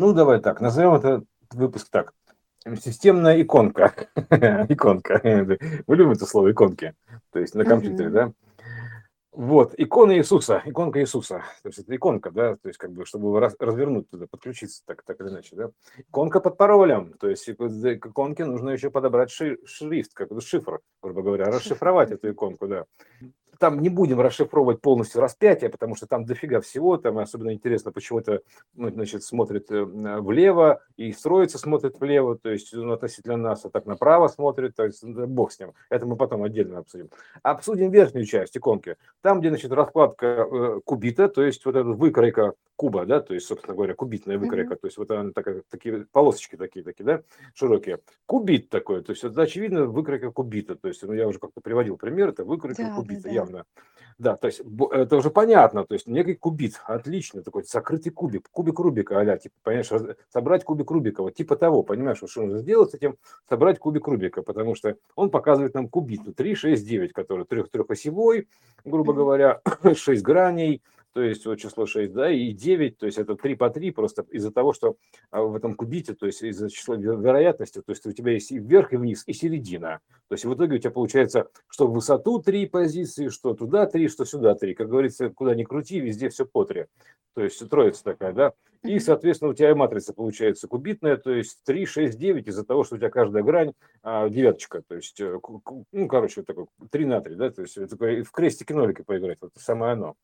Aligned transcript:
Ну, 0.00 0.14
давай 0.14 0.40
так, 0.40 0.62
назовем 0.62 0.94
это 0.94 1.22
выпуск 1.52 1.90
так. 1.90 2.14
Системная 2.64 3.42
иконка. 3.42 3.92
иконка. 4.70 5.20
Мы 5.22 5.94
любим 5.94 6.12
это 6.12 6.24
слово 6.24 6.52
иконки. 6.52 6.94
То 7.30 7.38
есть 7.38 7.54
на 7.54 7.66
компьютере, 7.66 8.08
да? 8.08 8.32
Вот, 9.30 9.74
икона 9.76 10.16
Иисуса, 10.16 10.62
иконка 10.64 11.02
Иисуса, 11.02 11.44
то 11.62 11.68
есть 11.68 11.80
это 11.80 11.94
иконка, 11.94 12.30
да, 12.30 12.56
то 12.56 12.66
есть 12.68 12.78
как 12.78 12.90
бы, 12.92 13.04
чтобы 13.06 13.38
раз, 13.38 13.54
развернуть 13.60 14.10
туда, 14.10 14.26
подключиться 14.26 14.82
так, 14.86 15.02
так 15.04 15.20
или 15.20 15.28
иначе, 15.28 15.54
да. 15.54 15.70
Иконка 15.98 16.40
под 16.40 16.56
паролем, 16.56 17.12
то 17.20 17.28
есть 17.28 17.44
к 17.44 18.06
иконке 18.06 18.44
нужно 18.44 18.70
еще 18.70 18.90
подобрать 18.90 19.30
ши, 19.30 19.58
шрифт, 19.64 20.14
как 20.14 20.30
бы 20.30 20.40
шифр, 20.40 20.80
грубо 21.00 21.22
говоря, 21.22 21.44
расшифровать 21.44 22.10
эту 22.10 22.32
иконку, 22.32 22.66
да 22.66 22.86
там 23.60 23.80
не 23.80 23.90
будем 23.90 24.20
расшифровывать 24.20 24.80
полностью 24.80 25.20
распятие, 25.20 25.68
потому 25.68 25.94
что 25.94 26.06
там 26.06 26.24
дофига 26.24 26.62
всего, 26.62 26.96
там 26.96 27.18
особенно 27.18 27.52
интересно, 27.52 27.92
почему 27.92 28.18
это, 28.18 28.40
ну, 28.74 28.88
значит, 28.88 29.22
смотрит 29.22 29.70
э, 29.70 29.84
влево 29.84 30.80
и 30.96 31.12
строится 31.12 31.58
смотрит 31.58 32.00
влево, 32.00 32.38
то 32.38 32.50
есть 32.50 32.72
ну, 32.72 32.92
относительно 32.92 33.36
нас, 33.36 33.64
а 33.66 33.70
так 33.70 33.84
направо 33.84 34.28
смотрит, 34.28 34.74
то 34.74 34.84
есть 34.84 35.04
бог 35.04 35.52
с 35.52 35.60
ним, 35.60 35.74
это 35.90 36.06
мы 36.06 36.16
потом 36.16 36.42
отдельно 36.42 36.78
обсудим. 36.78 37.10
Обсудим 37.42 37.90
верхнюю 37.90 38.24
часть 38.24 38.56
иконки, 38.56 38.96
там, 39.20 39.40
где, 39.40 39.50
значит, 39.50 39.70
раскладка 39.72 40.26
э, 40.26 40.80
кубита, 40.84 41.28
то 41.28 41.42
есть 41.42 41.64
вот 41.66 41.76
эта 41.76 41.88
выкройка 41.90 42.54
куба, 42.80 43.04
да, 43.04 43.20
то 43.20 43.34
есть, 43.34 43.46
собственно 43.46 43.74
говоря, 43.74 43.94
кубитная 43.94 44.38
выкройка, 44.38 44.72
mm-hmm. 44.72 44.78
то 44.78 44.86
есть 44.86 44.96
вот 44.96 45.10
она 45.10 45.32
такая, 45.32 45.62
такие 45.68 46.06
полосочки 46.12 46.56
такие, 46.56 46.82
такие, 46.82 47.04
да, 47.04 47.22
широкие. 47.52 47.98
Кубит 48.24 48.70
такой, 48.70 49.02
то 49.02 49.12
есть 49.12 49.22
это 49.22 49.42
очевидно 49.42 49.84
выкройка 49.84 50.30
кубита, 50.30 50.76
то 50.76 50.88
есть, 50.88 51.02
ну, 51.02 51.12
я 51.12 51.28
уже 51.28 51.38
как-то 51.38 51.60
приводил 51.60 51.98
пример, 51.98 52.30
это 52.30 52.42
выкройка 52.42 52.84
да, 52.84 52.96
кубита, 52.96 53.28
да, 53.28 53.44
да. 53.44 53.49
Явно. 53.50 53.64
Да, 54.18 54.36
то 54.36 54.48
есть 54.48 54.60
это 54.90 55.16
уже 55.16 55.30
понятно, 55.30 55.86
то 55.86 55.94
есть 55.94 56.06
некий 56.06 56.34
кубит, 56.34 56.78
отлично, 56.84 57.42
такой 57.42 57.62
закрытый 57.64 58.12
кубик, 58.12 58.50
кубик 58.50 58.78
Рубика, 58.78 59.18
а 59.18 59.38
типа, 59.38 59.54
понимаешь, 59.62 59.88
собрать 60.30 60.62
кубик 60.62 60.90
Рубика, 60.90 61.22
вот 61.22 61.34
типа 61.34 61.56
того, 61.56 61.82
понимаешь, 61.82 62.18
что 62.18 62.42
нужно 62.42 62.58
сделать 62.58 62.90
с 62.90 62.94
этим, 62.94 63.16
собрать 63.48 63.78
кубик 63.78 64.06
Рубика, 64.06 64.42
потому 64.42 64.74
что 64.74 64.96
он 65.16 65.30
показывает 65.30 65.72
нам 65.72 65.88
кубит, 65.88 66.36
3, 66.36 66.54
6, 66.54 66.86
9, 66.86 67.12
который 67.14 67.46
трех, 67.46 67.70
трехосевой, 67.70 68.46
грубо 68.84 69.14
говоря, 69.14 69.62
6 69.94 70.22
граней, 70.22 70.82
то 71.12 71.22
есть 71.22 71.44
вот 71.46 71.56
число 71.56 71.86
6, 71.86 72.12
да, 72.12 72.30
и 72.30 72.52
9, 72.52 72.98
то 72.98 73.06
есть 73.06 73.18
это 73.18 73.34
3 73.34 73.54
по 73.56 73.70
3 73.70 73.90
просто 73.90 74.24
из-за 74.30 74.52
того, 74.52 74.72
что 74.72 74.96
а, 75.30 75.42
в 75.42 75.56
этом 75.56 75.74
кубите, 75.74 76.14
то 76.14 76.26
есть 76.26 76.42
из-за 76.42 76.70
числа 76.70 76.96
вероятности, 76.96 77.82
то 77.82 77.90
есть 77.92 78.06
у 78.06 78.12
тебя 78.12 78.32
есть 78.32 78.52
и 78.52 78.58
вверх, 78.58 78.92
и 78.92 78.96
вниз, 78.96 79.24
и 79.26 79.32
середина. 79.32 80.00
То 80.28 80.34
есть 80.34 80.44
в 80.44 80.54
итоге 80.54 80.76
у 80.76 80.78
тебя 80.78 80.92
получается, 80.92 81.48
что 81.68 81.88
в 81.88 81.92
высоту 81.92 82.40
3 82.40 82.66
позиции, 82.66 83.28
что 83.28 83.54
туда 83.54 83.86
3, 83.86 84.08
что 84.08 84.24
сюда 84.24 84.54
3. 84.54 84.74
Как 84.74 84.88
говорится, 84.88 85.30
куда 85.30 85.54
ни 85.54 85.64
крути, 85.64 85.98
везде 85.98 86.28
все 86.28 86.46
по 86.46 86.64
3. 86.64 86.86
То 87.34 87.42
есть 87.42 87.68
троица 87.68 88.04
такая, 88.04 88.32
да. 88.32 88.52
И, 88.82 88.98
соответственно, 88.98 89.50
у 89.50 89.54
тебя 89.54 89.70
и 89.70 89.74
матрица 89.74 90.14
получается 90.14 90.66
кубитная, 90.66 91.16
то 91.16 91.32
есть 91.32 91.62
3, 91.64 91.84
6, 91.84 92.18
9 92.18 92.46
из-за 92.46 92.64
того, 92.64 92.82
что 92.82 92.94
у 92.94 92.98
тебя 92.98 93.10
каждая 93.10 93.42
грань 93.42 93.72
а, 94.02 94.28
девяточка, 94.30 94.82
то 94.86 94.94
есть, 94.94 95.20
э, 95.20 95.38
ну, 95.92 96.08
короче, 96.08 96.42
такой 96.42 96.66
3 96.90 97.04
на 97.04 97.20
3, 97.20 97.34
да, 97.34 97.50
то 97.50 97.60
есть 97.60 97.76
в 97.76 98.30
крестики-нолики 98.32 99.02
поиграть, 99.02 99.38
вот 99.42 99.52
самое 99.56 99.92
оно. 99.92 100.16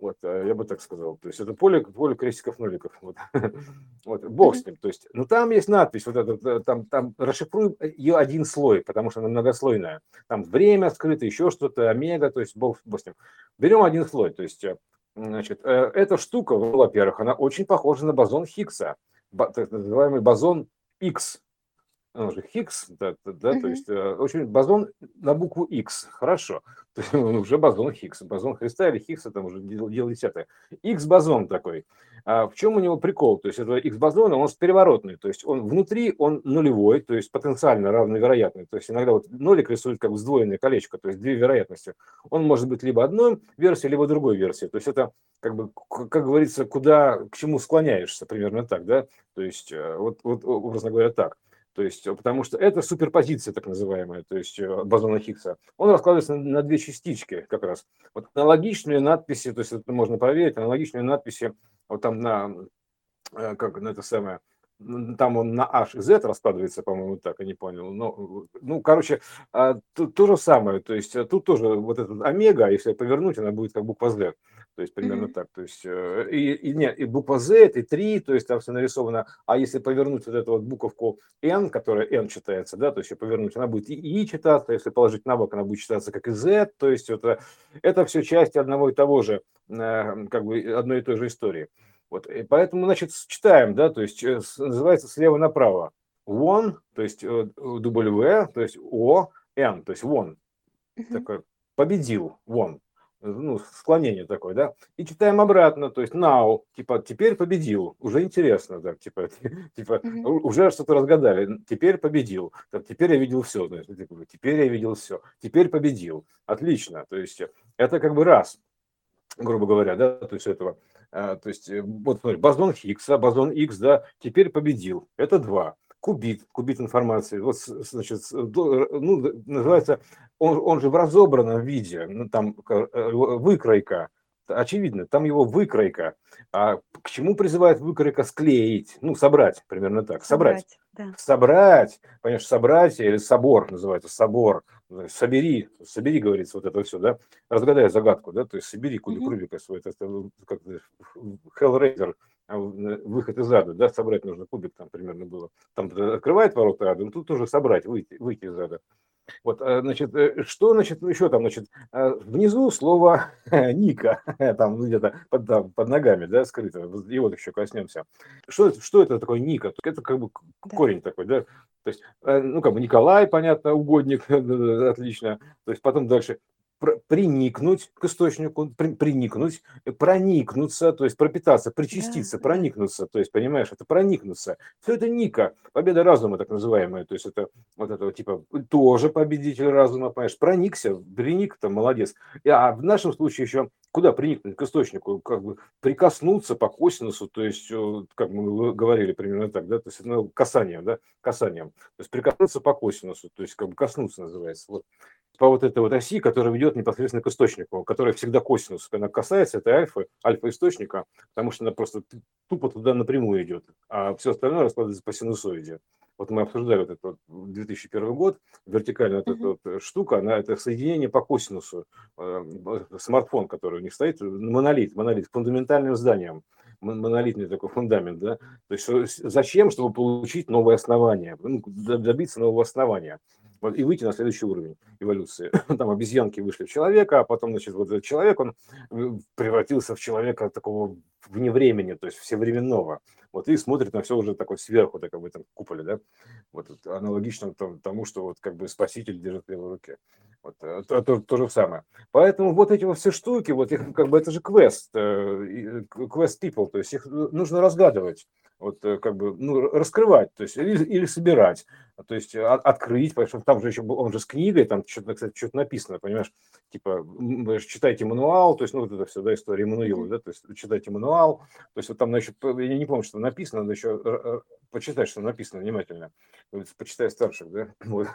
Вот, 0.00 0.16
э, 0.22 0.44
я 0.46 0.54
бы 0.54 0.64
так 0.64 0.80
сказал. 0.80 1.16
То 1.16 1.28
есть 1.28 1.40
это 1.40 1.54
поле, 1.54 1.80
поле 1.80 2.14
крестиков-ноликов. 2.14 2.92
Вот. 3.00 3.16
вот. 4.04 4.24
Бог 4.24 4.56
с 4.56 4.64
ним. 4.64 4.76
То 4.76 4.88
есть, 4.88 5.06
ну 5.12 5.26
там 5.26 5.50
есть 5.50 5.68
надпись, 5.68 6.06
вот 6.06 6.16
это, 6.16 6.38
э, 6.48 6.60
там, 6.60 6.86
там 6.86 7.14
расшифруем 7.18 7.76
ее 7.80 8.16
один 8.16 8.44
слой, 8.44 8.82
потому 8.82 9.10
что 9.10 9.20
она 9.20 9.28
многослойная. 9.28 10.00
Там 10.26 10.42
время 10.42 10.90
скрыто, 10.90 11.26
еще 11.26 11.50
что-то, 11.50 11.90
омега, 11.90 12.30
то 12.30 12.40
есть 12.40 12.56
бог, 12.56 12.78
бог 12.84 13.00
с 13.00 13.06
ним. 13.06 13.14
Берем 13.58 13.82
один 13.82 14.06
слой, 14.06 14.30
то 14.30 14.42
есть, 14.42 14.64
э, 14.64 14.76
значит, 15.14 15.60
эта 15.64 16.16
штука, 16.16 16.56
во-первых, 16.56 17.20
она 17.20 17.34
очень 17.34 17.66
похожа 17.66 18.06
на 18.06 18.12
бозон 18.12 18.46
Хиггса, 18.46 18.96
так 19.36 19.70
называемый 19.70 20.20
бозон 20.20 20.68
X, 21.00 21.40
он 22.12 22.32
же 22.32 22.42
Хиггс, 22.42 22.86
да, 22.88 23.14
да, 23.24 23.52
uh-huh. 23.52 23.60
то 23.60 23.68
есть 23.68 23.88
э, 23.88 24.14
очень 24.14 24.44
бозон 24.44 24.88
на 25.20 25.34
букву 25.34 25.64
X, 25.64 26.08
хорошо, 26.10 26.62
уже 27.12 27.58
бозон 27.58 27.92
Хиггс, 27.92 28.22
бозон 28.22 28.56
Христа 28.56 28.88
или 28.88 28.98
Хиггса, 28.98 29.30
там 29.30 29.46
уже 29.46 29.60
дело, 29.60 29.90
дело 29.90 30.10
десятое. 30.10 30.46
X-бозон 30.82 31.48
такой. 31.48 31.84
А 32.24 32.48
в 32.48 32.54
чем 32.54 32.76
у 32.76 32.80
него 32.80 32.96
прикол? 32.96 33.38
То 33.38 33.48
есть 33.48 33.58
этого 33.58 33.76
X-бозона, 33.76 34.36
он 34.36 34.48
переворотный, 34.58 35.16
то 35.16 35.28
есть 35.28 35.46
он 35.46 35.66
внутри, 35.66 36.14
он 36.18 36.40
нулевой, 36.44 37.00
то 37.00 37.14
есть 37.14 37.30
потенциально 37.30 37.92
равновероятный, 37.92 38.66
то 38.66 38.76
есть 38.76 38.90
иногда 38.90 39.12
вот 39.12 39.26
нолик 39.30 39.70
рисует 39.70 40.00
как 40.00 40.16
сдвоенное 40.16 40.58
колечко, 40.58 40.98
то 40.98 41.08
есть 41.08 41.20
две 41.20 41.34
вероятности. 41.34 41.94
Он 42.28 42.44
может 42.44 42.68
быть 42.68 42.82
либо 42.82 43.04
одной 43.04 43.40
версией, 43.56 43.90
либо 43.92 44.06
другой 44.06 44.36
версией, 44.36 44.70
то 44.70 44.76
есть 44.76 44.88
это 44.88 45.12
как 45.40 45.54
бы, 45.54 45.70
как 45.88 46.24
говорится, 46.24 46.64
куда, 46.66 47.24
к 47.30 47.36
чему 47.36 47.58
склоняешься, 47.58 48.26
примерно 48.26 48.66
так, 48.66 48.84
да, 48.84 49.06
то 49.34 49.42
есть 49.42 49.72
э, 49.72 49.96
вот, 49.96 50.18
вот 50.22 50.44
образно 50.44 50.90
говоря 50.90 51.10
так. 51.10 51.38
То 51.74 51.82
есть, 51.82 52.06
э, 52.06 52.14
потому 52.14 52.44
что 52.44 52.58
это 52.58 52.82
суперпозиция, 52.82 53.54
так 53.54 53.66
называемая, 53.66 54.24
то 54.28 54.36
есть 54.36 54.58
э, 54.58 54.84
бозона 54.84 55.20
Хиггса. 55.20 55.56
Он 55.76 55.90
раскладывается 55.90 56.34
на, 56.34 56.62
две 56.62 56.78
частички 56.78 57.46
как 57.48 57.62
раз. 57.62 57.86
Вот 58.14 58.26
аналогичные 58.34 59.00
надписи, 59.00 59.52
то 59.52 59.60
есть 59.60 59.72
это 59.72 59.92
можно 59.92 60.18
проверить, 60.18 60.56
аналогичные 60.56 61.02
надписи 61.02 61.54
вот 61.88 62.02
там 62.02 62.20
на, 62.20 62.54
э, 63.32 63.54
как 63.56 63.80
на 63.80 63.90
это 63.90 64.02
самое, 64.02 64.40
там 65.18 65.36
он 65.36 65.54
на 65.54 65.64
H 65.64 65.94
и 65.94 66.00
Z 66.00 66.20
раскладывается, 66.20 66.82
по-моему, 66.82 67.16
так, 67.16 67.36
я 67.38 67.46
не 67.46 67.54
понял. 67.54 67.90
Но, 67.90 68.46
ну, 68.60 68.80
короче, 68.80 69.20
а, 69.52 69.78
то, 69.94 70.06
то 70.06 70.26
же 70.26 70.36
самое. 70.36 70.80
То 70.80 70.94
есть 70.94 71.16
тут 71.28 71.44
тоже 71.44 71.68
вот 71.68 71.98
этот 71.98 72.22
омега, 72.22 72.68
если 72.68 72.92
повернуть, 72.92 73.38
она 73.38 73.52
будет 73.52 73.72
как 73.72 73.84
буква 73.84 74.10
Z. 74.10 74.34
То 74.76 74.82
есть 74.82 74.94
примерно 74.94 75.26
mm-hmm. 75.26 75.32
так. 75.32 75.48
То 75.54 75.62
есть 75.62 75.84
э, 75.84 76.28
и, 76.30 76.52
и, 76.52 76.74
нет, 76.74 76.98
и 76.98 77.04
буква 77.04 77.38
Z, 77.38 77.72
и 77.74 77.82
3, 77.82 78.20
то 78.20 78.34
есть 78.34 78.46
там 78.46 78.60
все 78.60 78.72
нарисовано. 78.72 79.26
А 79.44 79.58
если 79.58 79.78
повернуть 79.78 80.26
вот 80.26 80.34
эту 80.34 80.52
вот 80.52 80.62
буковку 80.62 81.20
N, 81.42 81.70
которая 81.70 82.06
N 82.06 82.28
читается, 82.28 82.76
да, 82.76 82.90
то 82.90 83.00
есть 83.00 83.16
повернуть, 83.18 83.56
она 83.56 83.66
будет 83.66 83.90
и 83.90 83.94
И 83.94 84.26
читаться, 84.26 84.72
если 84.72 84.90
положить 84.90 85.26
на 85.26 85.36
бок, 85.36 85.52
она 85.52 85.64
будет 85.64 85.80
читаться 85.80 86.12
как 86.12 86.28
и 86.28 86.30
Z. 86.30 86.70
То 86.78 86.90
есть 86.90 87.10
это, 87.10 87.40
это 87.82 88.04
все 88.06 88.22
части 88.22 88.58
одного 88.58 88.90
и 88.90 88.94
того 88.94 89.22
же, 89.22 89.42
э, 89.68 90.26
как 90.30 90.44
бы 90.44 90.60
одной 90.60 91.00
и 91.00 91.02
той 91.02 91.16
же 91.16 91.26
истории. 91.26 91.68
Вот, 92.10 92.26
и 92.26 92.42
поэтому, 92.42 92.84
значит, 92.86 93.12
читаем, 93.28 93.74
да, 93.74 93.88
то 93.88 94.02
есть 94.02 94.22
э, 94.24 94.40
называется 94.58 95.08
слева 95.08 95.36
направо. 95.36 95.92
One, 96.26 96.76
то 96.94 97.02
есть 97.02 97.22
W, 97.22 98.46
то 98.52 98.60
есть 98.60 98.76
O, 98.78 99.30
N, 99.56 99.84
то 99.84 99.92
есть 99.92 100.04
one. 100.04 100.36
Mm-hmm. 100.96 101.12
Такой 101.12 101.42
победил, 101.76 102.36
one 102.46 102.80
ну, 103.22 103.58
склонение 103.58 104.24
такое, 104.24 104.54
да, 104.54 104.74
и 104.96 105.04
читаем 105.04 105.40
обратно, 105.40 105.90
то 105.90 106.00
есть 106.00 106.14
now, 106.14 106.62
типа, 106.74 107.00
теперь 107.00 107.34
победил, 107.36 107.96
уже 108.00 108.22
интересно, 108.22 108.80
да, 108.80 108.94
типа, 108.94 109.28
типа, 109.76 110.00
mm-hmm. 110.02 110.24
уже 110.24 110.70
что-то 110.70 110.94
разгадали, 110.94 111.58
теперь 111.68 111.98
победил, 111.98 112.52
так, 112.70 112.86
теперь 112.86 113.12
я 113.12 113.18
видел 113.18 113.42
все, 113.42 113.68
типа, 113.68 114.24
теперь 114.26 114.60
я 114.60 114.68
видел 114.68 114.94
все, 114.94 115.20
теперь 115.40 115.68
победил, 115.68 116.24
отлично, 116.46 117.04
то 117.08 117.16
есть 117.16 117.42
это 117.76 118.00
как 118.00 118.14
бы 118.14 118.24
раз, 118.24 118.58
грубо 119.36 119.66
говоря, 119.66 119.96
да, 119.96 120.14
то 120.14 120.34
есть 120.34 120.46
этого, 120.46 120.78
то 121.10 121.40
есть 121.44 121.68
э, 121.68 121.82
вот 121.82 122.20
смотри, 122.20 122.38
бозон 122.38 122.72
Хиггса, 122.72 123.18
бозон 123.18 123.50
X, 123.50 123.78
да, 123.78 124.04
теперь 124.20 124.50
победил, 124.50 125.08
это 125.16 125.38
два, 125.38 125.76
кубит, 126.00 126.44
кубит 126.52 126.80
информации, 126.80 127.38
вот, 127.40 127.56
значит, 127.56 128.22
ну, 128.30 129.42
называется, 129.46 130.00
он, 130.38 130.60
он 130.62 130.80
же 130.80 130.88
в 130.88 130.96
разобранном 130.96 131.62
виде, 131.62 132.06
ну, 132.06 132.28
там 132.28 132.54
э, 132.68 133.10
выкройка, 133.12 134.08
очевидно, 134.50 135.06
там 135.06 135.24
его 135.24 135.44
выкройка. 135.44 136.14
А 136.52 136.76
к 137.02 137.10
чему 137.10 137.36
призывает 137.36 137.80
выкройка 137.80 138.24
склеить? 138.24 138.98
Ну, 139.00 139.14
собрать, 139.14 139.64
примерно 139.68 140.04
так. 140.04 140.24
Собрать. 140.24 140.66
Собрать, 140.66 140.78
да. 140.92 141.14
собрать 141.16 142.00
понимаешь, 142.22 142.46
собрать 142.46 143.00
или 143.00 143.16
собор 143.16 143.70
называется, 143.70 144.08
собор. 144.08 144.64
Собери, 145.08 145.68
собери, 145.84 146.18
говорится, 146.18 146.58
вот 146.58 146.66
это 146.66 146.82
все, 146.82 146.98
да. 146.98 147.18
Разгадай 147.48 147.88
загадку, 147.88 148.32
да, 148.32 148.44
то 148.44 148.56
есть 148.56 148.68
собери 148.68 148.98
кубик 148.98 149.22
mm-hmm. 149.22 149.30
Рубика 149.30 149.58
свой, 149.58 149.80
это, 149.84 150.30
как 150.46 150.60
Hellraiser 151.60 152.14
а 152.50 152.58
выход 152.58 153.38
из 153.38 153.52
ада, 153.52 153.74
да, 153.74 153.88
собрать 153.88 154.24
нужно 154.24 154.44
кубик 154.44 154.74
там 154.74 154.88
примерно 154.88 155.24
было. 155.24 155.50
Там 155.74 155.86
открывает 155.86 156.56
ворота 156.56 156.90
ада, 156.90 157.04
но 157.04 157.12
тут 157.12 157.28
тоже 157.28 157.46
собрать, 157.46 157.86
выйти, 157.86 158.16
выйти 158.18 158.46
из 158.46 158.58
ада. 158.58 158.80
Вот, 159.44 159.60
э, 159.60 159.80
значит, 159.80 160.14
э, 160.14 160.44
что, 160.44 160.72
значит, 160.72 161.02
еще 161.02 161.28
там, 161.28 161.42
значит, 161.42 161.66
э, 161.92 162.10
внизу 162.20 162.70
слово 162.70 163.30
Ника, 163.50 164.22
там 164.58 164.80
где-то 164.80 165.20
под, 165.28 165.46
там, 165.46 165.70
под 165.72 165.88
ногами, 165.88 166.26
да, 166.26 166.44
скрыто, 166.44 166.80
его 166.80 167.28
еще 167.30 167.52
коснемся. 167.52 168.04
Что, 168.48 168.68
это, 168.68 168.80
что 168.80 169.02
это 169.02 169.18
такое 169.18 169.40
Ника? 169.40 169.72
Это 169.82 170.02
как 170.02 170.18
бы 170.18 170.30
корень 170.74 171.00
такой, 171.00 171.26
да, 171.26 171.40
то 171.82 171.88
есть, 171.88 172.02
ну, 172.22 172.60
как 172.60 172.74
бы 172.74 172.80
Николай, 172.80 173.26
понятно, 173.26 173.72
угодник, 173.72 174.24
отлично, 174.30 175.38
то 175.64 175.70
есть 175.70 175.82
потом 175.82 176.08
дальше 176.08 176.38
приникнуть 177.08 177.90
к 177.94 178.04
источнику, 178.04 178.70
при, 178.76 178.94
приникнуть, 178.94 179.62
проникнуться, 179.98 180.92
то 180.92 181.04
есть 181.04 181.16
пропитаться, 181.16 181.70
причаститься, 181.70 182.38
да. 182.38 182.42
проникнуться, 182.42 183.06
то 183.06 183.18
есть, 183.18 183.30
понимаешь, 183.32 183.68
это 183.70 183.84
проникнуться. 183.84 184.56
Все 184.80 184.94
это 184.94 185.08
Ника, 185.08 185.54
победа 185.72 186.02
разума 186.02 186.38
так 186.38 186.48
называемая, 186.48 187.04
то 187.04 187.14
есть 187.14 187.26
это 187.26 187.48
вот 187.76 187.90
этого 187.90 188.12
типа 188.12 188.44
тоже 188.68 189.10
победитель 189.10 189.68
разума, 189.68 190.10
понимаешь, 190.10 190.38
проникся, 190.38 190.94
приник, 190.94 191.56
там, 191.60 191.74
молодец. 191.74 192.14
А 192.46 192.72
в 192.72 192.82
нашем 192.82 193.12
случае 193.12 193.44
еще 193.44 193.68
куда 193.92 194.12
приникнуть 194.12 194.56
к 194.56 194.62
источнику, 194.62 195.18
как 195.18 195.42
бы 195.42 195.56
прикоснуться 195.80 196.54
по 196.54 196.68
косинусу, 196.68 197.28
то 197.28 197.42
есть, 197.42 197.68
как 198.14 198.30
мы 198.30 198.72
говорили 198.72 199.12
примерно 199.12 199.50
так, 199.50 199.66
да, 199.66 199.78
то 199.78 199.88
есть, 199.88 200.04
ну, 200.04 200.28
касанием, 200.28 200.84
да, 200.84 200.98
касанием, 201.20 201.70
то 201.70 202.00
есть 202.00 202.10
прикоснуться 202.10 202.60
по 202.60 202.72
косинусу, 202.72 203.30
то 203.34 203.42
есть, 203.42 203.54
как 203.54 203.68
бы 203.68 203.74
коснуться 203.74 204.22
называется, 204.22 204.66
вот, 204.68 204.84
по 205.38 205.48
вот 205.48 205.62
этой 205.64 205.78
вот 205.78 205.92
оси, 205.92 206.20
которая 206.20 206.52
ведет 206.52 206.76
непосредственно 206.76 207.22
к 207.22 207.26
источнику, 207.26 207.82
которая 207.84 208.12
всегда 208.14 208.40
косинус, 208.40 208.88
она 208.92 209.08
касается 209.08 209.58
этой 209.58 209.72
альфа, 209.72 210.06
альфа-источника, 210.24 211.04
потому 211.34 211.50
что 211.50 211.64
она 211.64 211.72
просто 211.72 212.02
тупо 212.48 212.68
туда 212.68 212.94
напрямую 212.94 213.42
идет, 213.42 213.64
а 213.88 214.14
все 214.16 214.32
остальное 214.32 214.64
раскладывается 214.64 215.02
по 215.02 215.12
синусоиде. 215.12 215.80
Вот 216.18 216.28
мы 216.28 216.42
обсуждали 216.42 216.80
вот 216.80 216.90
этот 216.90 217.02
вот 217.02 217.16
2001 217.28 218.14
год, 218.14 218.38
вертикальная 218.66 219.22
вот 219.24 219.28
эта 219.28 219.48
вот 219.48 219.60
э, 219.64 219.78
штука, 219.80 220.18
она 220.18 220.36
это 220.36 220.54
соединение 220.56 221.08
по 221.08 221.22
косинусу, 221.22 221.86
э, 222.18 222.44
смартфон, 222.98 223.48
который 223.48 223.80
у 223.80 223.82
них 223.82 223.94
стоит, 223.94 224.20
монолит, 224.20 224.94
монолит, 224.94 225.28
фундаментальным 225.32 225.96
зданием, 225.96 226.42
монолитный 226.82 227.46
такой 227.46 227.70
фундамент, 227.70 228.18
да, 228.18 228.36
то 228.36 228.74
есть 228.74 228.86
зачем, 229.16 229.70
чтобы 229.70 229.94
получить 229.94 230.50
новое 230.50 230.74
основание, 230.74 231.38
ну, 231.42 231.62
добиться 231.64 232.40
нового 232.40 232.62
основания 232.62 233.18
и 233.68 233.84
выйти 233.84 234.04
на 234.04 234.12
следующий 234.12 234.46
уровень 234.46 234.76
эволюции. 235.00 235.50
Там 235.78 235.90
обезьянки 235.90 236.40
вышли 236.40 236.64
в 236.64 236.70
человека, 236.70 237.20
а 237.20 237.24
потом, 237.24 237.50
значит, 237.50 237.74
вот 237.74 237.90
этот 237.90 238.04
человек, 238.04 238.40
он 238.40 238.54
э, 238.90 239.10
превратился 239.34 239.94
в 239.94 240.00
человека 240.00 240.50
такого 240.50 240.96
вне 241.28 241.50
времени, 241.50 241.94
то 241.94 242.06
есть 242.06 242.18
всевременного. 242.18 243.00
Вот 243.32 243.48
и 243.48 243.56
смотрит 243.56 243.92
на 243.92 244.02
все 244.02 244.16
уже 244.16 244.34
такой 244.34 244.58
сверху, 244.58 244.98
так 244.98 245.10
как 245.10 245.20
бы 245.20 245.30
там 245.30 245.44
куполе, 245.54 245.84
да, 245.84 246.00
вот 246.52 246.68
аналогично 246.86 247.54
тому, 247.82 248.04
что 248.04 248.22
вот 248.22 248.40
как 248.40 248.56
бы 248.56 248.66
спаситель 248.66 249.20
держит 249.20 249.46
в 249.46 249.52
его 249.52 249.68
руке. 249.70 249.98
Вот, 250.42 250.56
э, 250.62 250.82
то, 250.88 251.02
то, 251.02 251.20
то 251.20 251.36
же 251.36 251.48
самое. 251.50 251.84
Поэтому 252.10 252.54
вот 252.54 252.70
эти 252.70 252.84
вот 252.84 252.98
все 252.98 253.10
штуки, 253.10 253.52
вот 253.52 253.72
их 253.72 253.92
как 253.92 254.08
бы 254.08 254.18
это 254.18 254.30
же 254.30 254.40
квест, 254.40 254.90
э, 254.94 255.84
квест 255.90 256.42
people, 256.42 256.68
то 256.70 256.78
есть 256.78 256.92
их 256.94 257.04
нужно 257.06 257.60
разгадывать 257.60 258.26
вот 258.60 258.84
э, 258.84 258.98
как 258.98 259.16
бы 259.16 259.34
ну, 259.36 259.60
раскрывать, 259.60 260.32
то 260.34 260.44
есть 260.44 260.56
или, 260.56 260.84
или 260.84 261.06
собирать, 261.06 261.66
то 262.06 262.14
есть 262.14 262.36
от, 262.36 262.64
открыть, 262.64 263.14
потому 263.14 263.28
что 263.28 263.40
там 263.40 263.60
же 263.60 263.68
еще 263.68 263.82
он 263.82 264.12
же 264.12 264.20
с 264.20 264.26
книгой, 264.26 264.64
там 264.64 264.84
что-то, 264.86 265.14
кстати, 265.14 265.36
что-то 265.36 265.56
написано, 265.56 265.98
понимаешь, 265.98 266.32
типа 266.70 267.04
читайте 267.66 268.04
мануал, 268.04 268.56
то 268.56 268.64
есть 268.64 268.74
ну 268.74 268.80
вот 268.80 268.92
это 268.92 269.06
все, 269.06 269.22
да, 269.22 269.34
история 269.34 269.66
Мануила, 269.66 270.06
да, 270.06 270.18
то 270.18 270.30
есть 270.30 270.44
читайте 270.54 270.90
мануал, 270.90 271.38
то 271.74 271.78
есть 271.78 271.88
вот 271.88 271.98
там 271.98 272.14
еще, 272.14 272.32
я 272.42 272.78
не 272.78 272.86
помню, 272.86 273.02
что 273.02 273.18
написано, 273.18 273.62
надо 273.62 273.72
еще 273.72 274.42
почитать, 274.70 275.08
что 275.08 275.20
написано 275.20 275.62
внимательно, 275.62 276.10
почитай 276.76 277.10
старших, 277.10 277.50
да, 277.50 277.74
вот, 277.84 278.08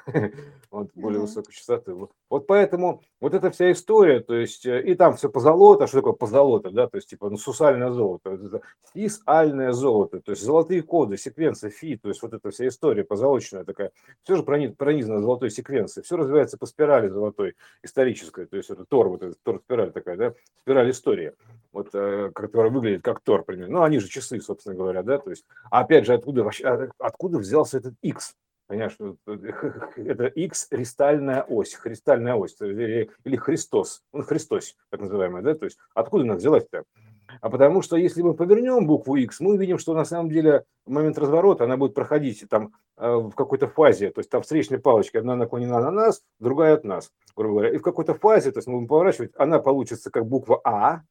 вот 0.71 0.89
более 0.95 1.21
высокой 1.21 1.53
частоты. 1.53 1.93
Вот. 1.93 2.47
поэтому 2.47 3.01
вот 3.19 3.33
эта 3.33 3.51
вся 3.51 3.71
история, 3.71 4.19
то 4.19 4.35
есть 4.35 4.65
э, 4.65 4.81
и 4.83 4.95
там 4.95 5.15
все 5.15 5.29
позолото, 5.29 5.87
что 5.87 5.97
такое 5.97 6.13
позолото, 6.13 6.71
да, 6.71 6.87
то 6.87 6.97
есть 6.97 7.09
типа 7.09 7.29
ну 7.29 7.37
сусальное 7.37 7.91
золото, 7.91 8.61
сисальное 8.93 9.73
золото, 9.73 10.21
то 10.21 10.31
есть 10.35 10.45
золотые 10.45 10.83
коды, 10.83 11.17
секвенция 11.17 11.69
фи, 11.69 11.97
то 11.97 12.09
есть 12.09 12.21
вот 12.21 12.33
эта 12.33 12.51
вся 12.51 12.67
история 12.67 13.03
позолоченная 13.03 13.63
такая, 13.63 13.91
все 14.23 14.35
же 14.35 14.43
пронизано 14.43 15.21
золотой 15.21 15.49
секвенцией, 15.49 16.03
все 16.03 16.17
развивается 16.17 16.57
по 16.57 16.65
спирали 16.65 17.07
золотой 17.07 17.55
исторической, 17.83 18.45
то 18.45 18.57
есть 18.57 18.69
это 18.69 18.85
Тор, 18.85 19.09
вот 19.09 19.23
эта 19.23 19.35
Тор-спираль 19.43 19.91
такая, 19.91 20.17
да, 20.17 20.33
спираль 20.59 20.91
истории, 20.91 21.33
вот, 21.71 21.89
э, 21.93 22.31
которая 22.33 22.71
выглядит 22.71 23.03
как 23.03 23.21
Тор, 23.21 23.43
примерно, 23.43 23.79
ну 23.79 23.83
они 23.83 23.99
же 23.99 24.07
часы, 24.07 24.39
собственно 24.39 24.75
говоря, 24.75 25.03
да, 25.03 25.17
то 25.17 25.29
есть, 25.29 25.45
а 25.71 25.81
опять 25.81 26.05
же, 26.05 26.13
откуда 26.13 26.43
вообще, 26.43 26.67
а, 26.67 26.89
откуда 26.99 27.37
взялся 27.37 27.77
этот 27.77 27.95
X? 28.01 28.35
Понимаешь, 28.67 28.97
это 29.95 30.25
X 30.25 30.67
кристальная 30.69 31.43
ось, 31.43 31.73
христальная 31.73 32.35
ось, 32.35 32.55
или, 32.59 33.09
или 33.23 33.35
Христос, 33.35 34.03
ну, 34.11 34.23
Христос, 34.23 34.75
так 34.89 35.01
называемая, 35.01 35.43
да, 35.43 35.53
то 35.55 35.65
есть 35.65 35.77
откуда 35.93 36.23
она 36.23 36.35
взялась-то? 36.35 36.83
А 37.41 37.49
потому 37.49 37.81
что 37.81 37.95
если 37.95 38.21
мы 38.21 38.33
повернем 38.33 38.85
букву 38.85 39.15
X, 39.15 39.39
мы 39.39 39.53
увидим, 39.53 39.77
что 39.77 39.93
на 39.93 40.05
самом 40.05 40.29
деле 40.29 40.63
в 40.85 40.91
момент 40.91 41.17
разворота 41.17 41.65
она 41.65 41.77
будет 41.77 41.93
проходить 41.93 42.45
там 42.49 42.73
э, 42.97 43.15
в 43.15 43.31
какой-то 43.31 43.67
фазе, 43.67 44.11
то 44.11 44.19
есть 44.19 44.29
там 44.29 44.41
встречная 44.41 44.79
палочка, 44.79 45.19
одна 45.19 45.35
наклонена 45.35 45.79
на 45.79 45.91
нас, 45.91 46.23
другая 46.39 46.75
от 46.75 46.83
нас, 46.83 47.11
грубо 47.35 47.55
говоря. 47.55 47.75
И 47.75 47.77
в 47.77 47.81
какой-то 47.81 48.13
фазе, 48.13 48.51
то 48.51 48.59
есть 48.59 48.67
мы 48.67 48.75
будем 48.75 48.87
поворачивать, 48.87 49.31
она 49.37 49.59
получится 49.59 50.11
как 50.11 50.25
буква 50.25 50.61
А, 50.63 51.01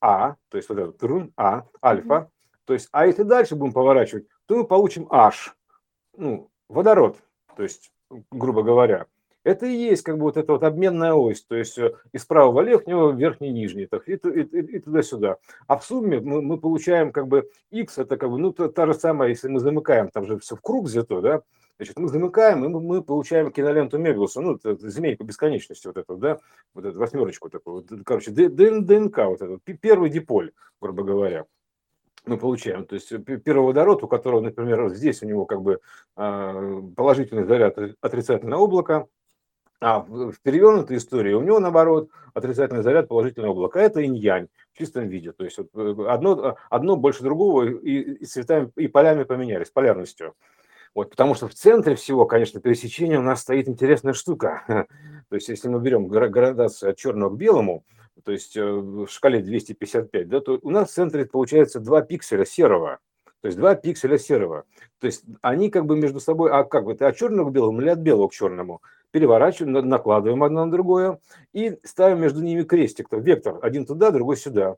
А, 0.00 0.36
то 0.48 0.56
есть 0.56 0.68
вот 0.68 0.78
это 0.78 1.28
А, 1.36 1.64
альфа, 1.82 2.30
то 2.64 2.74
есть, 2.74 2.88
а 2.92 3.06
если 3.06 3.22
дальше 3.22 3.56
будем 3.56 3.72
поворачивать, 3.72 4.26
то 4.46 4.56
мы 4.56 4.64
получим 4.64 5.06
H, 5.10 5.54
ну, 6.16 6.50
водород, 6.68 7.16
то 7.56 7.62
есть, 7.62 7.90
грубо 8.30 8.62
говоря. 8.62 9.06
Это 9.48 9.64
и 9.64 9.74
есть 9.74 10.02
как 10.02 10.18
бы 10.18 10.24
вот 10.24 10.36
эта 10.36 10.52
вот 10.52 10.62
обменная 10.62 11.14
ось, 11.14 11.42
то 11.42 11.56
есть 11.56 11.78
э, 11.78 11.94
из 12.12 12.26
правого 12.26 12.60
верхнего, 12.60 13.12
верхний 13.12 13.50
нижний, 13.50 13.86
так, 13.86 14.06
и, 14.06 14.12
и, 14.12 14.42
и 14.42 14.78
туда-сюда. 14.78 15.38
А 15.66 15.78
в 15.78 15.84
сумме 15.86 16.20
мы, 16.20 16.42
мы 16.42 16.58
получаем 16.58 17.12
как 17.12 17.28
бы 17.28 17.48
x, 17.70 17.96
это 17.96 18.18
как 18.18 18.30
бы, 18.30 18.38
ну, 18.38 18.52
та, 18.52 18.68
та 18.68 18.86
же 18.86 18.92
самая, 18.92 19.30
если 19.30 19.48
мы 19.48 19.60
замыкаем, 19.60 20.10
там 20.10 20.26
же 20.26 20.38
все 20.38 20.54
в 20.54 20.60
круг 20.60 20.84
взято, 20.84 21.22
да, 21.22 21.42
Значит, 21.78 21.98
мы 21.98 22.08
замыкаем, 22.08 22.64
и 22.64 22.68
мы 22.68 23.02
получаем 23.02 23.52
киноленту 23.52 23.98
Мебиуса, 23.98 24.40
ну, 24.42 24.58
змейку 24.62 25.24
бесконечности 25.24 25.86
вот 25.86 25.96
эту, 25.96 26.16
да, 26.16 26.38
вот 26.74 26.84
эту 26.84 26.98
восьмерочку 26.98 27.48
такую, 27.48 27.86
вот, 27.88 28.02
короче, 28.04 28.32
ДНК 28.32 29.18
вот 29.18 29.40
этот, 29.40 29.62
первый 29.80 30.10
диполь, 30.10 30.50
грубо 30.78 31.04
говоря 31.04 31.46
мы 32.26 32.36
получаем. 32.36 32.84
То 32.84 32.94
есть 32.94 33.10
первый 33.44 33.66
водород, 33.66 34.02
у 34.02 34.08
которого, 34.08 34.40
например, 34.40 34.90
здесь 34.90 35.22
у 35.22 35.26
него 35.26 35.46
как 35.46 35.62
бы 35.62 35.80
а, 36.16 36.82
положительный 36.94 37.44
заряд 37.44 37.78
отрицательное 38.00 38.58
облако, 38.58 39.08
а 39.80 40.00
в 40.00 40.34
перевернутой 40.42 40.96
истории 40.96 41.34
у 41.34 41.42
него, 41.42 41.60
наоборот, 41.60 42.10
отрицательный 42.34 42.82
заряд, 42.82 43.08
положительное 43.08 43.50
облако. 43.50 43.78
Это 43.78 44.02
инь-янь 44.02 44.48
в 44.72 44.78
чистом 44.78 45.08
виде. 45.08 45.32
То 45.32 45.44
есть 45.44 45.58
вот 45.58 45.68
э, 45.74 46.06
одно, 46.08 46.56
одно 46.68 46.96
больше 46.96 47.22
другого 47.22 47.64
и, 47.64 48.00
и 48.00 48.24
цветами, 48.24 48.70
и 48.76 48.88
полями 48.88 49.24
поменялись, 49.24 49.70
полярностью. 49.70 50.34
Вот, 50.94 51.10
потому 51.10 51.34
что 51.34 51.46
в 51.46 51.54
центре 51.54 51.94
всего, 51.94 52.26
конечно, 52.26 52.60
пересечения 52.60 53.18
у 53.18 53.22
нас 53.22 53.42
стоит 53.42 53.68
интересная 53.68 54.14
штука. 54.14 54.62
То 55.28 55.36
есть 55.36 55.48
если 55.48 55.68
мы 55.68 55.80
берем 55.80 56.08
градацию 56.08 56.90
от 56.90 56.96
черного 56.96 57.30
к 57.30 57.36
белому, 57.36 57.84
то 58.24 58.32
есть 58.32 58.56
э, 58.56 58.64
в 58.64 59.06
шкале 59.06 59.40
255, 59.40 60.28
да, 60.28 60.40
то 60.40 60.58
у 60.60 60.70
нас 60.70 60.90
в 60.90 60.92
центре 60.92 61.24
получается 61.24 61.78
2 61.78 62.02
пикселя 62.02 62.44
серого. 62.44 62.98
То 63.40 63.46
есть 63.46 63.58
2 63.58 63.76
пикселя 63.76 64.18
серого. 64.18 64.64
То 64.98 65.06
есть 65.06 65.24
они 65.42 65.70
как 65.70 65.86
бы 65.86 65.96
между 65.96 66.20
собой, 66.20 66.50
а 66.50 66.64
как 66.64 66.84
бы, 66.84 66.94
ты 66.94 67.04
от 67.04 67.16
черного 67.16 67.50
к 67.50 67.52
белому 67.52 67.80
или 67.80 67.88
от 67.88 68.00
белого 68.00 68.28
к 68.28 68.32
черному? 68.32 68.82
Переворачиваем, 69.10 69.88
накладываем 69.88 70.42
одно 70.42 70.64
на 70.64 70.70
другое 70.70 71.18
и 71.52 71.78
ставим 71.84 72.20
между 72.20 72.42
ними 72.42 72.62
крестик, 72.62 73.08
то 73.08 73.16
вектор, 73.16 73.58
один 73.62 73.86
туда, 73.86 74.10
другой 74.10 74.36
сюда. 74.36 74.76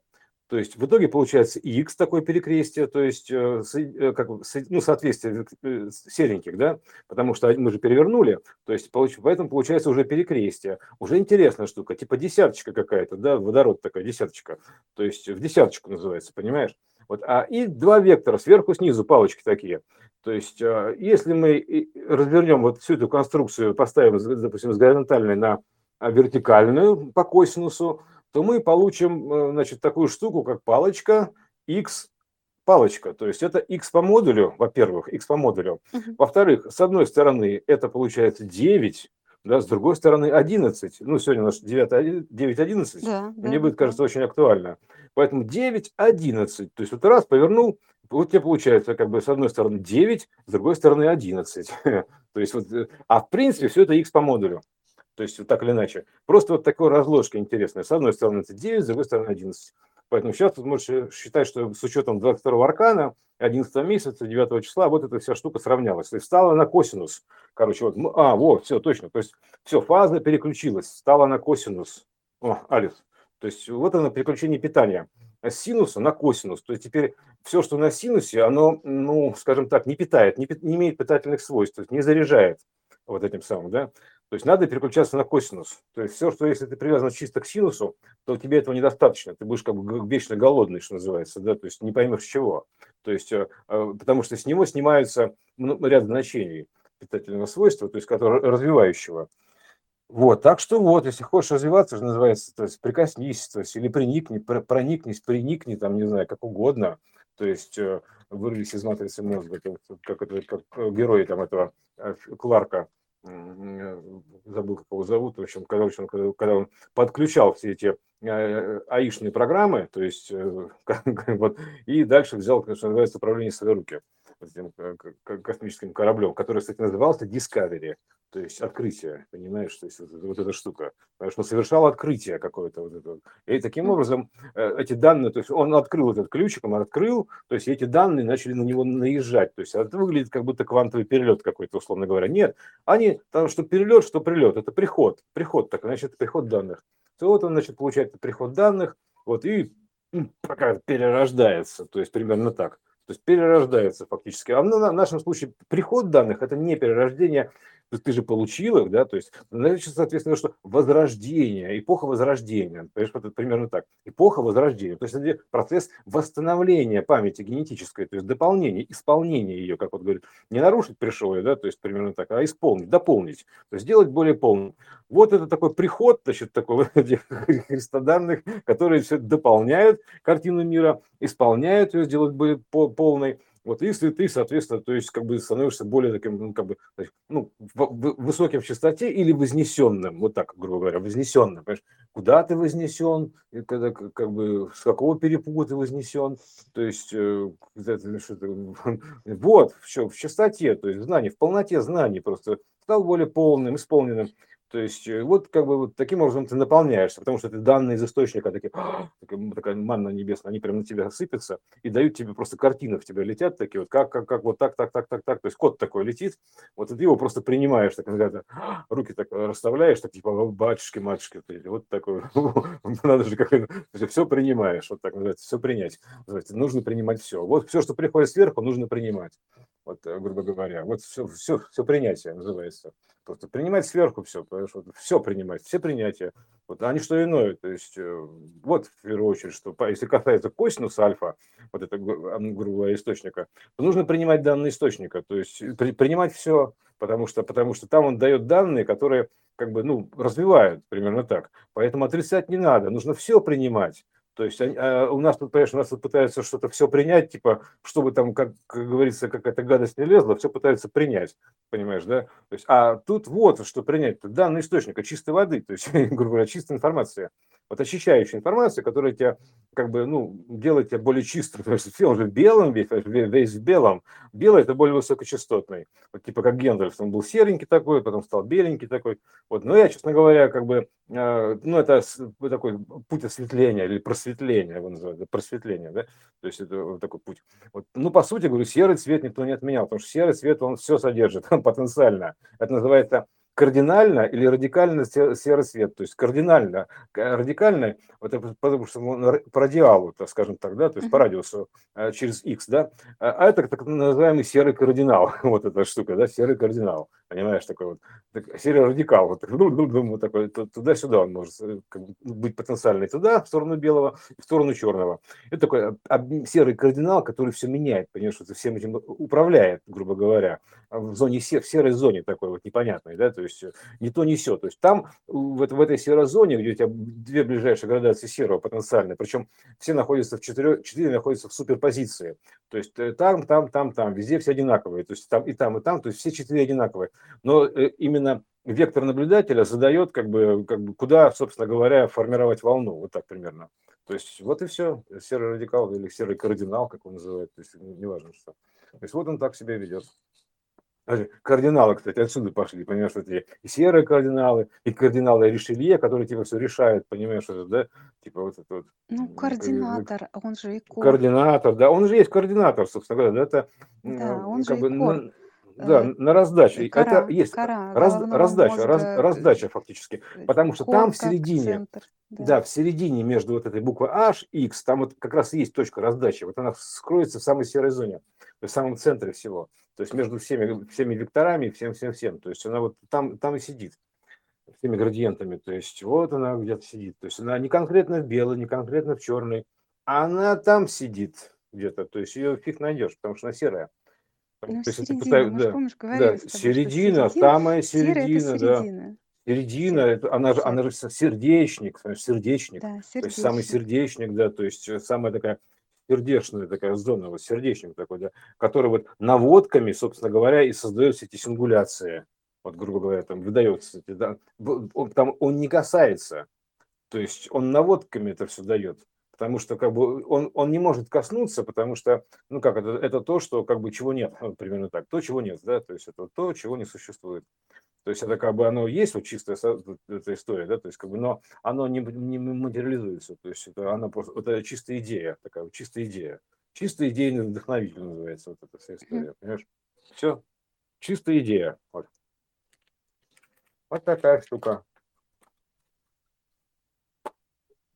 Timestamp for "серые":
353.68-354.04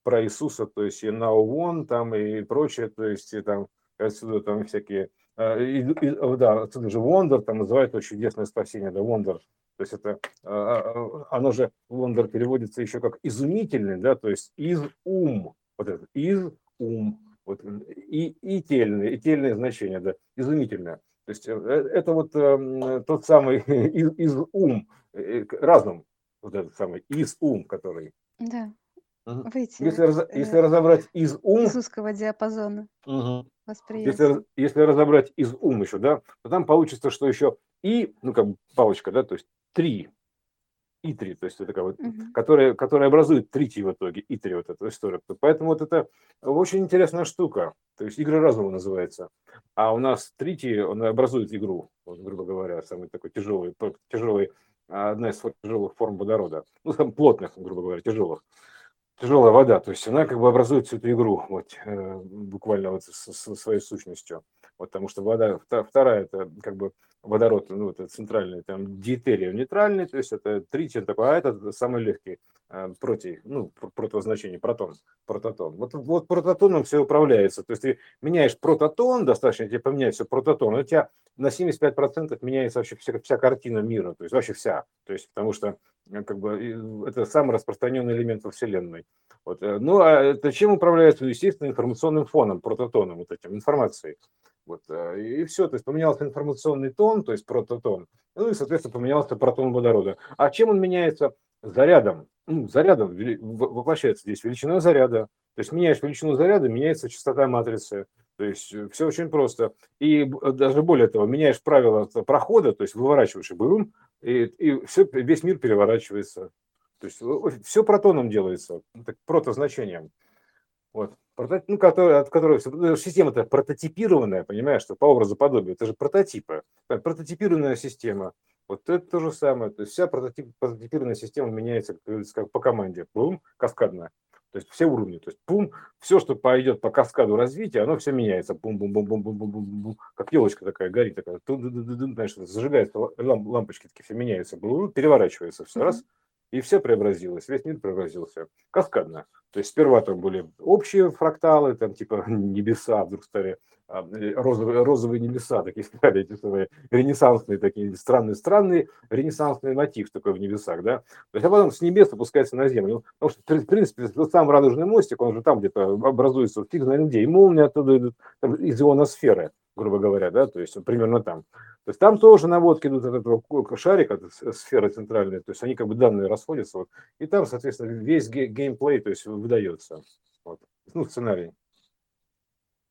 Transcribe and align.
Про 0.04 0.22
Иисуса, 0.22 0.66
то 0.66 0.84
есть 0.84 1.02
и 1.02 1.08
Now 1.08 1.44
One 1.44 1.86
там 1.86 2.14
и 2.14 2.42
прочее, 2.42 2.88
то 2.88 3.04
есть 3.04 3.32
и 3.32 3.42
там 3.42 3.66
отсюда 3.98 4.40
там 4.40 4.64
всякие, 4.64 5.08
а, 5.36 5.58
и, 5.58 5.80
и, 5.80 6.36
да, 6.36 6.62
отсюда 6.62 6.90
же 6.90 6.98
Wonder, 6.98 7.42
там 7.42 7.58
называют 7.58 7.94
очень 7.94 8.16
чудесное 8.16 8.44
спасение, 8.44 8.90
да, 8.90 9.00
Wonder, 9.00 9.38
то 9.76 9.80
есть 9.80 9.92
это, 9.92 10.20
а, 10.44 11.26
оно 11.30 11.52
же, 11.52 11.70
Wonder 11.90 12.28
переводится 12.28 12.82
еще 12.82 13.00
как 13.00 13.18
изумительный, 13.22 13.96
да, 13.96 14.14
то 14.14 14.28
есть 14.28 14.52
из 14.56 14.80
ум, 15.04 15.54
вот 15.76 15.88
это, 15.88 16.06
из 16.14 16.52
ум, 16.78 17.20
вот, 17.46 17.62
и, 17.64 18.36
и 18.40 18.62
тельное, 18.62 19.08
и 19.08 19.18
тельное 19.18 19.54
значение, 19.54 20.00
да, 20.00 20.14
изумительное. 20.36 21.00
То 21.26 21.30
есть 21.30 21.48
э, 21.48 21.52
это 21.52 22.12
вот 22.12 22.34
э, 22.34 23.02
тот 23.06 23.24
самый 23.24 23.58
из, 23.66 24.12
из 24.18 24.36
ум, 24.52 24.88
э, 25.14 25.44
разум, 25.60 26.04
вот 26.42 26.54
этот 26.54 26.74
самый 26.76 27.04
из 27.08 27.36
ум, 27.40 27.64
который. 27.64 28.12
Да. 28.38 28.72
Угу. 29.26 29.50
Выйти 29.54 29.82
если, 29.82 30.02
раз, 30.02 30.18
э, 30.18 30.28
если 30.34 30.58
разобрать 30.58 31.08
из 31.14 31.38
ум... 31.42 31.64
Из 31.64 31.74
узкого 31.74 32.12
диапазона 32.12 32.88
угу. 33.06 33.46
Если, 33.88 34.44
если 34.56 34.80
разобрать 34.82 35.32
из 35.36 35.54
ум 35.58 35.82
еще, 35.82 35.98
да, 35.98 36.20
то 36.42 36.50
там 36.50 36.66
получится, 36.66 37.10
что 37.10 37.26
еще 37.26 37.56
и, 37.82 38.14
ну 38.20 38.34
как 38.34 38.46
бы 38.46 38.56
палочка, 38.74 39.10
да, 39.12 39.22
то 39.22 39.34
есть 39.34 39.46
три, 39.72 40.10
и 41.02 41.14
три, 41.14 41.34
то 41.34 41.46
есть 41.46 41.56
это 41.56 41.66
такая 41.66 41.84
вот, 41.84 42.00
угу. 42.00 42.32
которая, 42.34 42.74
которая 42.74 43.08
образует 43.08 43.50
трити 43.50 43.80
в 43.80 43.92
итоге, 43.92 44.20
и 44.22 44.36
три 44.36 44.54
вот 44.54 44.68
эта 44.68 44.88
история. 44.88 45.20
Поэтому 45.40 45.70
вот 45.70 45.80
это 45.80 46.06
очень 46.42 46.80
интересная 46.80 47.24
штука, 47.24 47.72
то 47.96 48.04
есть 48.04 48.20
игра 48.20 48.40
разума 48.40 48.70
называется. 48.70 49.30
А 49.74 49.94
у 49.94 49.98
нас 49.98 50.32
трити, 50.36 50.80
он 50.80 51.02
образует 51.02 51.52
игру, 51.54 51.90
вот, 52.04 52.20
грубо 52.20 52.44
говоря, 52.44 52.82
самый 52.82 53.08
такой 53.08 53.30
тяжелый, 53.30 53.74
тяжелый, 54.10 54.50
одна 54.88 55.30
из 55.30 55.42
тяжелых 55.62 55.94
форм 55.94 56.18
водорода, 56.18 56.64
ну, 56.84 56.92
там 56.92 57.12
плотных, 57.12 57.52
грубо 57.56 57.80
говоря, 57.80 58.02
тяжелых 58.02 58.42
тяжелая 59.20 59.52
вода, 59.52 59.80
то 59.80 59.90
есть 59.90 60.06
она 60.08 60.26
как 60.26 60.38
бы 60.38 60.48
образует 60.48 60.86
всю 60.86 60.96
эту 60.96 61.10
игру, 61.12 61.44
вот, 61.48 61.76
э, 61.84 62.14
буквально 62.24 62.92
вот 62.92 63.04
со, 63.04 63.32
со 63.32 63.54
своей 63.54 63.80
сущностью. 63.80 64.42
Вот, 64.78 64.90
потому 64.90 65.08
что 65.08 65.22
вода, 65.22 65.60
вторая, 65.68 66.24
это 66.24 66.50
как 66.62 66.76
бы 66.76 66.92
водород, 67.24 67.70
ну, 67.70 67.90
это 67.90 68.06
центральный, 68.06 68.62
там, 68.62 69.00
диэтериум 69.00 69.56
нейтральный, 69.56 70.06
то 70.06 70.16
есть 70.16 70.32
это 70.32 70.60
тритий 70.60 71.00
такой, 71.00 71.30
а 71.30 71.38
это 71.38 71.72
самый 71.72 72.02
легкий 72.02 72.38
э, 72.70 72.94
против, 73.00 73.40
ну, 73.44 73.72
противозначение, 73.94 74.58
протон, 74.58 74.94
прототон. 75.26 75.74
Вот, 75.76 75.94
вот 75.94 76.28
прототоном 76.28 76.84
все 76.84 76.98
управляется, 76.98 77.62
то 77.62 77.72
есть 77.72 77.82
ты 77.82 77.98
меняешь 78.22 78.58
прототон, 78.58 79.24
достаточно 79.24 79.66
тебе 79.66 79.80
поменять 79.80 80.14
все 80.14 80.24
прототон, 80.24 80.74
у 80.74 80.82
тебя 80.82 81.08
на 81.36 81.48
75% 81.48 82.38
меняется 82.42 82.78
вообще 82.78 82.96
вся, 82.96 83.18
вся 83.20 83.36
картина 83.38 83.78
мира, 83.78 84.14
то 84.14 84.24
есть 84.24 84.34
вообще 84.34 84.52
вся, 84.52 84.84
то 85.04 85.12
есть 85.12 85.28
потому 85.32 85.52
что 85.52 85.78
Э, 86.10 86.22
как 86.22 86.38
бы 86.38 87.04
это 87.06 87.24
самый 87.24 87.52
распространенный 87.52 88.14
элемент 88.14 88.44
во 88.44 88.50
Вселенной. 88.50 89.04
Вот. 89.44 89.62
Э, 89.62 89.78
ну, 89.78 90.00
а 90.00 90.22
это 90.22 90.52
чем 90.52 90.72
управляется? 90.72 91.26
Естественно, 91.26 91.68
информационным 91.68 92.26
фоном, 92.26 92.60
прототоном, 92.60 93.18
вот 93.18 93.32
этим, 93.32 93.54
информацией. 93.54 94.16
Вот, 94.66 94.82
э, 94.88 95.20
и 95.20 95.44
все, 95.44 95.68
то 95.68 95.74
есть 95.74 95.84
поменялся 95.84 96.24
информационный 96.24 96.90
тон, 96.90 97.22
то 97.22 97.32
есть 97.32 97.44
прототон, 97.44 98.06
ну 98.34 98.48
и, 98.48 98.54
соответственно, 98.54 98.92
поменялся 98.92 99.36
протон 99.36 99.72
водорода. 99.72 100.16
А 100.36 100.50
чем 100.50 100.70
он 100.70 100.80
меняется? 100.80 101.34
Зарядом. 101.62 102.28
Ну, 102.46 102.68
зарядом 102.68 103.16
воплощается 103.40 104.22
здесь 104.22 104.44
величина 104.44 104.80
заряда. 104.80 105.28
То 105.54 105.60
есть 105.60 105.72
меняешь 105.72 106.02
величину 106.02 106.34
заряда, 106.34 106.68
меняется 106.68 107.08
частота 107.08 107.46
матрицы. 107.46 108.06
То 108.36 108.44
есть 108.44 108.74
все 108.92 109.06
очень 109.06 109.30
просто. 109.30 109.72
И 110.00 110.24
даже 110.24 110.82
более 110.82 111.08
того, 111.08 111.26
меняешь 111.26 111.62
правила 111.62 112.04
прохода, 112.04 112.72
то 112.72 112.82
есть 112.82 112.94
выворачиваешь 112.94 113.50
и 113.50 113.54
бум, 113.54 113.94
и, 114.20 114.44
и 114.44 114.84
все, 114.86 115.08
весь 115.12 115.42
мир 115.42 115.58
переворачивается. 115.58 116.50
То 116.98 117.06
есть 117.06 117.66
все 117.66 117.84
протоном 117.84 118.30
делается, 118.30 118.80
протозначением. 119.26 120.10
Вот. 120.92 121.14
Ну, 121.36 121.78
который, 121.78 122.20
от 122.20 122.30
которого 122.30 122.60
ну, 122.64 122.96
система-то 122.96 123.44
прототипированная, 123.44 124.44
понимаешь, 124.44 124.82
что 124.82 124.94
по 124.94 125.06
образу 125.06 125.34
подобию, 125.34 125.74
это 125.74 125.86
же 125.86 125.92
прототипы. 125.92 126.62
Прототипированная 126.86 127.76
система. 127.76 128.32
Вот 128.68 128.88
это 128.88 129.04
то 129.06 129.20
же 129.20 129.32
самое. 129.32 129.70
То 129.70 129.82
есть 129.82 129.92
вся 129.92 130.06
прототип, 130.06 130.52
прототипированная 130.58 131.16
система 131.16 131.50
меняется 131.50 131.98
как, 132.04 132.24
как 132.32 132.50
по 132.52 132.60
команде. 132.60 133.06
Бум, 133.14 133.42
каскадная. 133.56 134.10
То 134.52 134.58
есть 134.58 134.70
все 134.70 134.86
уровни. 134.86 135.18
То 135.18 135.30
есть 135.30 135.40
пум, 135.44 135.72
все, 135.98 136.20
что 136.20 136.36
пойдет 136.36 136.80
по 136.80 136.90
каскаду 136.90 137.34
развития, 137.34 137.80
оно 137.80 137.96
все 137.98 138.12
меняется. 138.12 138.54
Бум, 138.54 138.78
бум, 138.78 138.92
бум, 138.92 139.04
бум, 139.04 139.22
бум, 139.22 139.36
бум, 139.36 139.50
бум, 139.50 139.64
бум, 139.64 139.98
как 140.14 140.32
елочка 140.32 140.64
такая 140.64 140.90
горит, 140.90 141.16
такая, 141.16 141.40
знаешь, 141.44 142.36
зажигается 142.36 143.00
лампочки 143.18 143.88
такие 143.88 144.04
все 144.04 144.14
меняются, 144.14 144.56
переворачивается 144.56 145.64
все 145.64 145.82
раз, 145.82 146.04
и 146.54 146.60
все 146.60 146.78
преобразилось, 146.78 147.48
весь 147.48 147.64
мир 147.64 147.80
преобразился. 147.80 148.46
Каскадно. 148.70 149.26
То 149.50 149.58
есть 149.58 149.70
сперва 149.70 150.00
там 150.02 150.20
были 150.20 150.48
общие 150.60 151.10
фракталы, 151.10 151.74
там 151.74 151.94
типа 151.94 152.24
небеса 152.28 153.04
вдруг 153.04 153.24
стали 153.24 153.56
а, 153.88 154.06
розовые, 154.36 154.84
розовые 154.84 155.18
небеса, 155.18 155.64
такие 155.64 155.82
стали 155.82 156.20
эти 156.20 156.36
самые 156.36 156.68
ренессансные, 156.92 157.58
такие 157.58 157.96
странные-странные, 157.96 158.86
ренессансный 159.10 159.74
мотив 159.74 160.12
такой 160.12 160.32
в 160.32 160.38
небесах, 160.38 160.84
да. 160.84 160.98
То 161.32 161.38
есть, 161.38 161.44
а 161.44 161.50
потом 161.50 161.72
с 161.72 161.80
небес 161.80 162.12
опускается 162.12 162.54
на 162.54 162.68
землю. 162.68 163.04
Потому 163.18 163.30
что, 163.30 163.56
в 163.56 163.66
принципе, 163.66 164.06
тот 164.06 164.30
самый 164.30 164.52
радужный 164.52 164.86
мостик, 164.86 165.22
он 165.22 165.34
же 165.34 165.42
там 165.42 165.58
где-то 165.58 165.94
образуется, 165.94 166.64
фиг 166.70 166.84
знает 166.84 167.08
где, 167.08 167.22
и 167.22 167.26
молния 167.26 167.64
оттуда 167.64 167.98
идут, 167.98 168.14
там, 168.38 168.54
из 168.54 168.80
ионосферы, 168.80 169.50
грубо 169.74 169.98
говоря, 169.98 170.30
да, 170.30 170.46
то 170.46 170.60
есть 170.60 170.76
примерно 170.84 171.20
там. 171.20 171.42
То 171.84 171.90
есть 171.90 172.00
там 172.00 172.16
тоже 172.18 172.48
наводки 172.48 172.86
идут 172.86 173.04
от 173.04 173.14
этого 173.14 173.42
шарика, 173.76 174.14
от 174.14 174.56
сферы 174.56 174.88
центральной, 174.88 175.40
то 175.40 175.50
есть 175.52 175.62
они 175.62 175.74
как 175.74 175.86
бы 175.86 175.94
данные 175.94 176.28
расходятся, 176.28 176.78
вот, 176.78 176.88
и 177.18 177.26
там, 177.26 177.44
соответственно, 177.44 177.90
весь 177.90 178.28
геймплей, 178.30 179.00
то 179.00 179.10
есть 179.10 179.26
выдается, 179.26 180.02
вот, 180.44 180.60
ну, 180.94 181.04
сценарий. 181.04 181.52